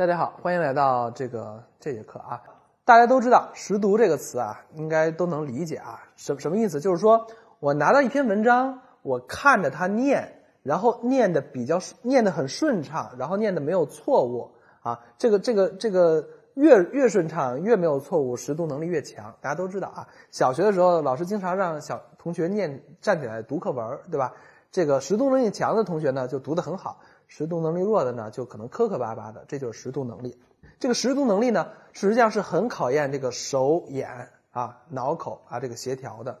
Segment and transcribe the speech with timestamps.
[0.00, 2.40] 大家好，欢迎来到这个这节课啊。
[2.86, 6.02] 大家都知道“识读”这个词啊，应该都能理解啊。
[6.16, 6.80] 什什么意思？
[6.80, 7.26] 就是说
[7.58, 15.00] 我拿到一篇文章，我看着它念，然后念的比较念的很顺畅，然后念的没有错误啊。
[15.18, 19.34] 这个这个这个越越顺畅，越没有错误，识读能力越强。
[19.42, 20.08] 大家都知道啊。
[20.30, 24.32] 小学的时候，老师经常让小同学念站起来读课文，对吧？
[24.72, 27.00] 这个识读能力强的同学呢，就读得很好。
[27.32, 30.36] 识读能力弱的呢，就可能磕磕巴巴的，这就是识读能力。
[30.80, 36.40] 这个识读能力呢，实际上是很考验这个手眼啊、脑口啊这个协调的，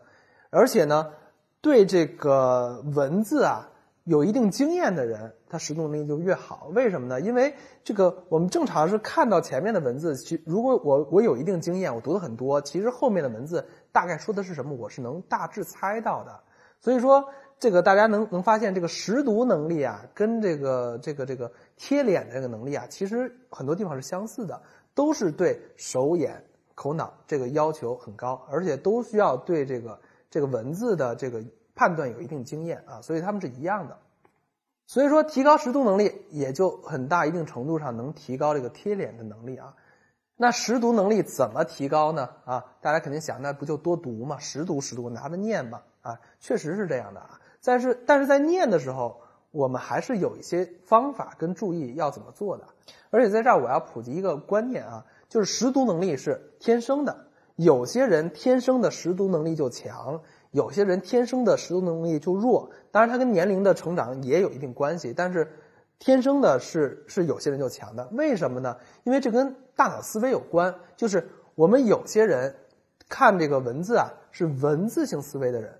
[0.50, 1.12] 而且呢，
[1.60, 3.68] 对这个文字啊
[4.02, 6.68] 有一定经验的人，他识读能力就越好。
[6.74, 7.20] 为什么呢？
[7.20, 7.54] 因为
[7.84, 16.40] 这个我们正常是看到前面的文字，其如果我我有一定经验，我读的很多，其实后面的文字大概说的是什么，我是能大致猜到的。
[16.80, 17.24] 所以说。
[17.60, 24.62] 这个大家能能发现，这个识读能力啊，跟这个这个这个贴脸的这个能力啊，其实很多地方是相似的，
[24.94, 26.42] 都是对手眼
[26.74, 31.44] 口脑这个要求很高，而且都需要对这个这个文字的这个
[31.74, 33.98] 判断有一定经验啊，所以他们是一样的。
[34.86, 39.74] 所以说，提高识读能力，也就很大一定程度上能提高这个贴脸的能力啊。
[40.36, 42.30] 那识读能力怎么提高呢？
[42.46, 47.38] 啊，大家肯定想，那不就多读嘛，识读识读，拿着念嘛，啊，确实是这样的啊。
[47.64, 52.64] 但是，但是在念的时候，我们还是有一些方法跟注意要怎么做的。
[53.10, 57.26] 而且在这儿，我要普及一个观念啊，就是识读能力是天生的。
[57.56, 62.70] 有些人天生的识读能力就强，有些人天生的识读能力就弱。
[62.90, 65.12] 当然，它跟年龄的成长也有一定关系。
[65.14, 65.52] 但是，
[65.98, 68.08] 天生的是是有些人就强的。
[68.12, 68.78] 为什么呢？
[69.04, 70.74] 因为这跟大脑思维有关。
[70.96, 72.54] 就是我们有些人
[73.08, 75.79] 看这个文字啊，是文字性思维的人。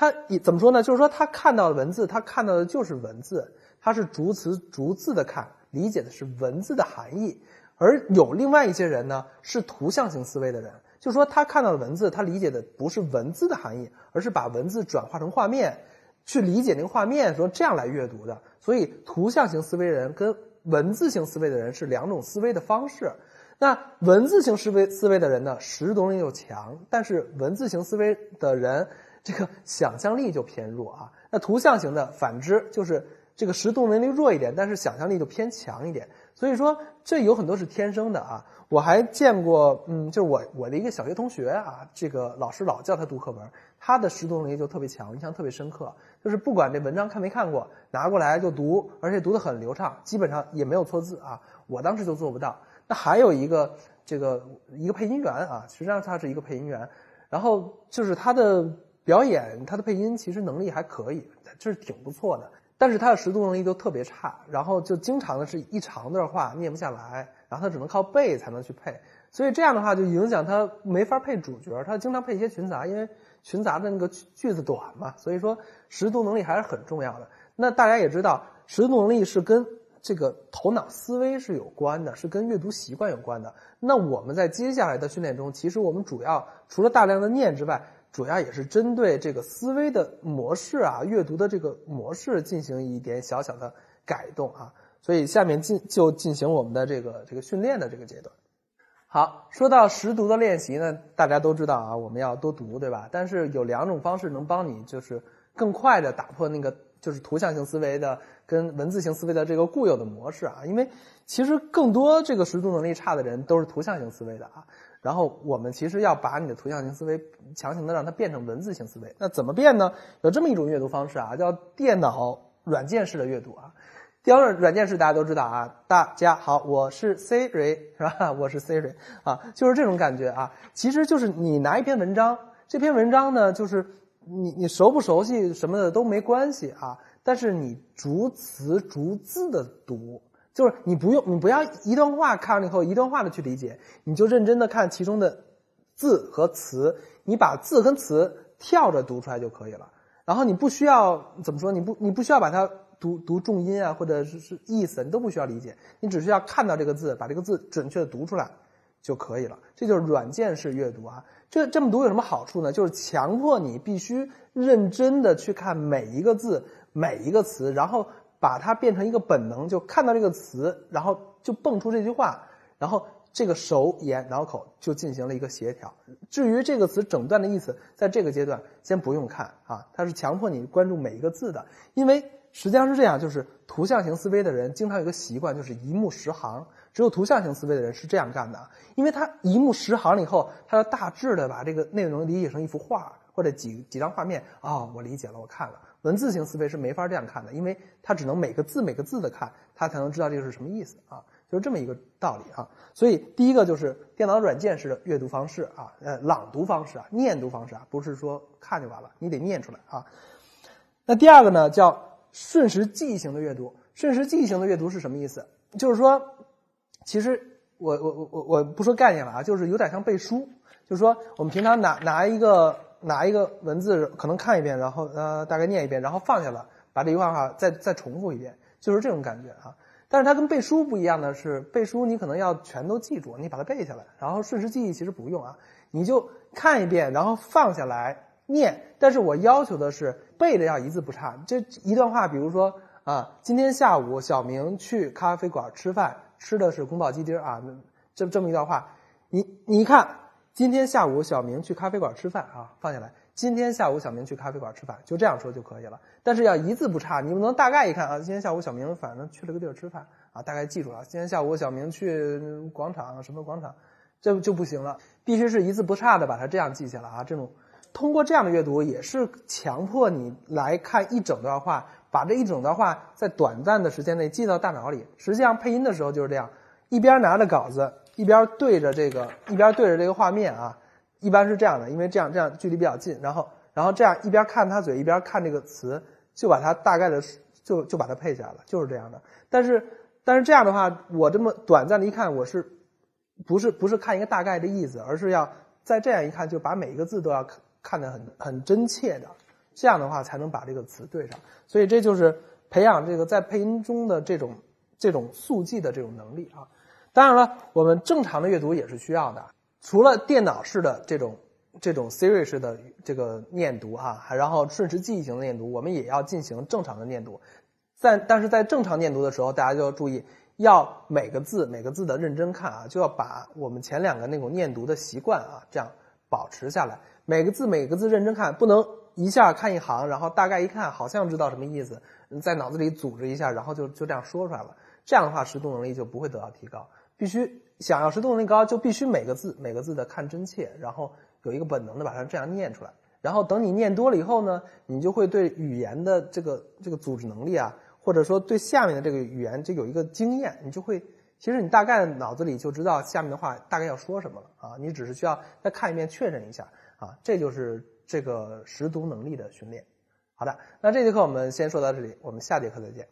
[0.00, 0.80] 他怎么说呢？
[0.80, 7.42] 就是说他看到的文字，他看到的就是文字，他是逐词逐字的看，理解的是文字的含义。
[7.78, 15.76] 而有另外一些人呢，是图像型思维的人，就是说他看到的文字，他理解的不是文字的含义，而是把文字转化成画面，
[16.24, 18.40] 去理解那个画面，说这样来阅读的。
[18.60, 20.32] 所以图像型思维人跟
[20.62, 23.10] 文字型思维的人是两种思维的方式。
[23.58, 28.86] 那文字型思维思维的人呢，识读力又强，但是文字型思维的人。
[29.22, 33.06] 这个想象力就偏弱啊，那图像型的反之就是
[33.36, 36.08] 这个识读能力弱一点，但是想象力就偏强一点。
[36.34, 38.44] 所以说这有很多是天生的啊。
[38.70, 43.48] 我还见过，嗯，就是我我的一个小学同学啊，这个老师老叫他读课文，
[43.80, 45.90] 他的识读能力就特别强，印象特别深刻。
[46.22, 51.40] 就是不管这文章看没看过，拿过来就读，而且读得很流畅，基本上也没有错字啊。
[51.66, 52.58] 我当时就做不到。
[52.86, 53.74] 那还有一个
[54.04, 56.86] 这个一个配音员啊，实际上他是一个配音员，
[57.30, 58.70] 然后就是他的。
[59.08, 61.26] 表演他的配音其实能力还可以，
[61.58, 62.50] 就是挺不错的。
[62.76, 69.00] 但是他的识读能力就特别差，然后就经常的是一长段话念不下来，然后他只能靠背才能去配。
[69.30, 73.08] 所以这样的话就影响他没法配主角，他经常配一些群杂，因为
[73.42, 75.14] 群杂的那个句子短嘛。
[75.16, 75.56] 所以说
[75.88, 77.30] 识读能力还是很重要的。
[77.56, 79.66] 那大家也知道，识读能力是跟
[80.02, 83.54] 这个头脑思维是有关的，是跟阅读习惯有关的。
[83.80, 87.82] 那我们在接下来的训练中，其实我们主要除了大量的念之外，
[88.18, 93.72] 主要也是针对这个思维的模式啊，阅读的这个模式进行一点小小的
[94.04, 98.34] 改动啊，所以下面进就进行我们的这个这个训练的这个阶段。
[99.06, 103.08] 好，说到识读的练习呢，大家都知道啊，我们要多读，对吧？
[103.12, 105.22] 但是有两种方式能帮你就是
[105.54, 110.90] 更快的打破那个就是图像型思维的跟文字型思维的这个固有的模式啊，因为
[111.24, 114.66] 其实更多这个识读能力差的人都是图像型思维的啊。
[115.00, 117.20] 然后我们其实要把你的图像型思维
[117.54, 119.92] 强行的让它变成文字型思维，那怎么变呢？
[120.22, 123.72] 有这么一种阅读方式啊，叫电脑软件式的阅读啊。
[124.24, 128.32] 电脑软件式大家都知道啊，大家好，我是 Siri 是吧？
[128.32, 130.52] 我是 Siri 啊，就是这种感觉啊。
[130.74, 133.86] 其实就是你拿一篇文章，这篇文章呢，就是
[134.24, 140.20] 你你熟不熟悉什么的都没关系啊，但是你逐词逐字的读。
[140.58, 145.44] 就是你不用，你不要一段话看了以后一段话的去理解，你就认真的看其中的
[145.94, 149.92] 字和词，你把字跟词跳着读出来就可以了。
[150.24, 152.68] 然后你不需要怎么说，你不你不需要把它
[152.98, 158.50] 读读重音啊，或者是是意思，你都不需要理解，你只需要看到这个字，把这个字准确的读出来
[159.00, 159.56] 就可以了。
[159.76, 161.24] 这就是软件式阅读啊。
[161.48, 162.72] 这这么读有什么好处呢？
[162.72, 168.08] 就是强迫你必须认真的去看每一个字、每一个词，然后。
[168.40, 172.42] 把它变成一个本能，就看到这个词，然后就蹦出这句话，
[172.78, 175.92] 然后这个手眼脑口就进行了一个协调。
[176.30, 182.20] 至于这个词整段的意思，在这个阶段先不用看啊，它是强迫你关注每一个字的，因为
[182.52, 195.74] 实际上是这样，就是图像型思维的人经常有个习惯，就是一目十行，只有图像型思维的人是这样干的，因为他一目十行了以后，他要大致的把这个内容理解成一幅画或者几几张画面啊，我理解了，我看了。
[196.02, 202.68] 文字型思维是没法这样看的，因为他只能每个字每个字的看，他才能知道这个是什么意思啊，就是这么一个道理啊。
[202.94, 210.06] 所以第一个就是电脑软件式的阅读方式啊，呃，朗读方式啊，念读方式啊，不是说看就完了，你得念出来啊。
[211.04, 213.74] 那第二个呢，叫瞬时记忆型的阅读。
[213.94, 215.44] 瞬时记忆型的阅读是什么意思？
[215.76, 216.22] 就是说，
[217.04, 220.48] 其实我我我我我不说概念了啊，就是有点像背书。
[220.88, 229.76] 就是说，我们平常拿拿一个拿一个文字，可能看一遍，然后呃大概念一遍，然后放下了，把这句话再再重复一遍，就是这种感觉啊。
[230.08, 234.04] 但是它跟背书不一样的是，背书你可能要全都记住，你把它背下来。
[234.18, 235.56] 然后瞬时记忆其实不用啊，
[235.90, 238.82] 你就看一遍，然后放下来念。
[238.98, 241.38] 但是我要求的是背的要一字不差。
[241.46, 242.80] 这一段话，比如说。
[243.04, 247.62] 啊，今天下午小明去咖啡馆吃饭，吃的是宫保鸡丁啊，
[248.14, 248.86] 这这么一段话，
[249.30, 250.06] 你你一看，
[250.58, 256.00] 今天下午小明去咖啡馆吃饭啊，放下来，今天下午小明去咖啡馆吃饭，就这样说就可以了。
[256.24, 261.04] 但是要一字不差，你们能大概一看啊，今天下午小明反正去了个地儿吃饭啊，大概记住了。
[261.06, 262.40] 今天下午小明去
[262.74, 263.72] 广场什么广场，
[264.20, 267.22] 这就不行了，必须是一字不差的把它这样记下来啊。
[267.22, 267.52] 这种
[267.92, 271.86] 通过这样的阅读，也是强迫你来看一整段话。
[272.10, 275.06] 把这一整段话在短暂的时间内记到大脑里。
[275.18, 276.50] 实际上配音的时候就是这样，
[276.88, 280.76] 一边拿着稿子，一边对着这个，一边对着这个画面啊，
[281.20, 283.16] 一般是这样的，因为这样这样距离比较近。
[283.22, 286.02] 然后然后这样一边看他嘴，一边看这个词，
[286.34, 287.22] 就把它大概的
[287.62, 289.22] 就就把它配下来了，就是这样的。
[289.48, 289.86] 但是
[290.24, 292.72] 但是这样的话，我这么短暂的一看，我是
[293.46, 295.48] 不是不是看一个大概的意思，而是要
[295.84, 297.46] 再这样一看，就把每一个字都要
[297.84, 299.28] 看得很很真切的。
[299.76, 301.38] 这样的话才能把这个词对上，
[301.68, 302.36] 所以这就是
[302.68, 304.56] 培养这个在配音中的这种
[304.98, 306.66] 这种速记的这种能力啊。
[307.18, 309.46] 当然了，我们正常的阅读也是需要的，
[309.80, 311.36] 除了电脑式的这种
[311.80, 317.40] 这种 Siri 式的这个念读啊，然后瞬时记忆型的念读，我们也要进行正常的念读。
[317.96, 320.24] 在但是在正常念读的时候，大家就要注意，
[320.58, 325.90] 要每个字每个字的认真看啊，就要把我们前两个那种念读的习惯啊，这样
[326.28, 328.86] 保持下来，每个字每个字认真看，不能。
[329.16, 332.00] 一下看一行，然后大概一看，好像知道什么意思，
[332.40, 334.76] 在脑子里组织一下，然后就就这样说出来了。
[335.04, 336.88] 这样的话，识读能力就不会得到提高。
[337.18, 341.12] 必须想要识读能力高，就必须每个字每个字的看真切，然后
[341.42, 342.90] 有一个本能的把它这样念出来。
[343.20, 350.98] 然后等你念多了以后呢，你就会对语言的这个这个组织能力啊，或者说对下面的这个语言就有一个经验，你就会
[351.38, 354.76] 其实你大概脑子里就知道下面的话大概要说什么了啊。
[354.78, 356.66] 你只是需要再看一遍确认一下
[356.96, 357.84] 啊，这就是。
[358.08, 359.84] 这个识读能力的训练，
[360.34, 363.06] 好的，那这节课我们先说到这里，我们下节课再见。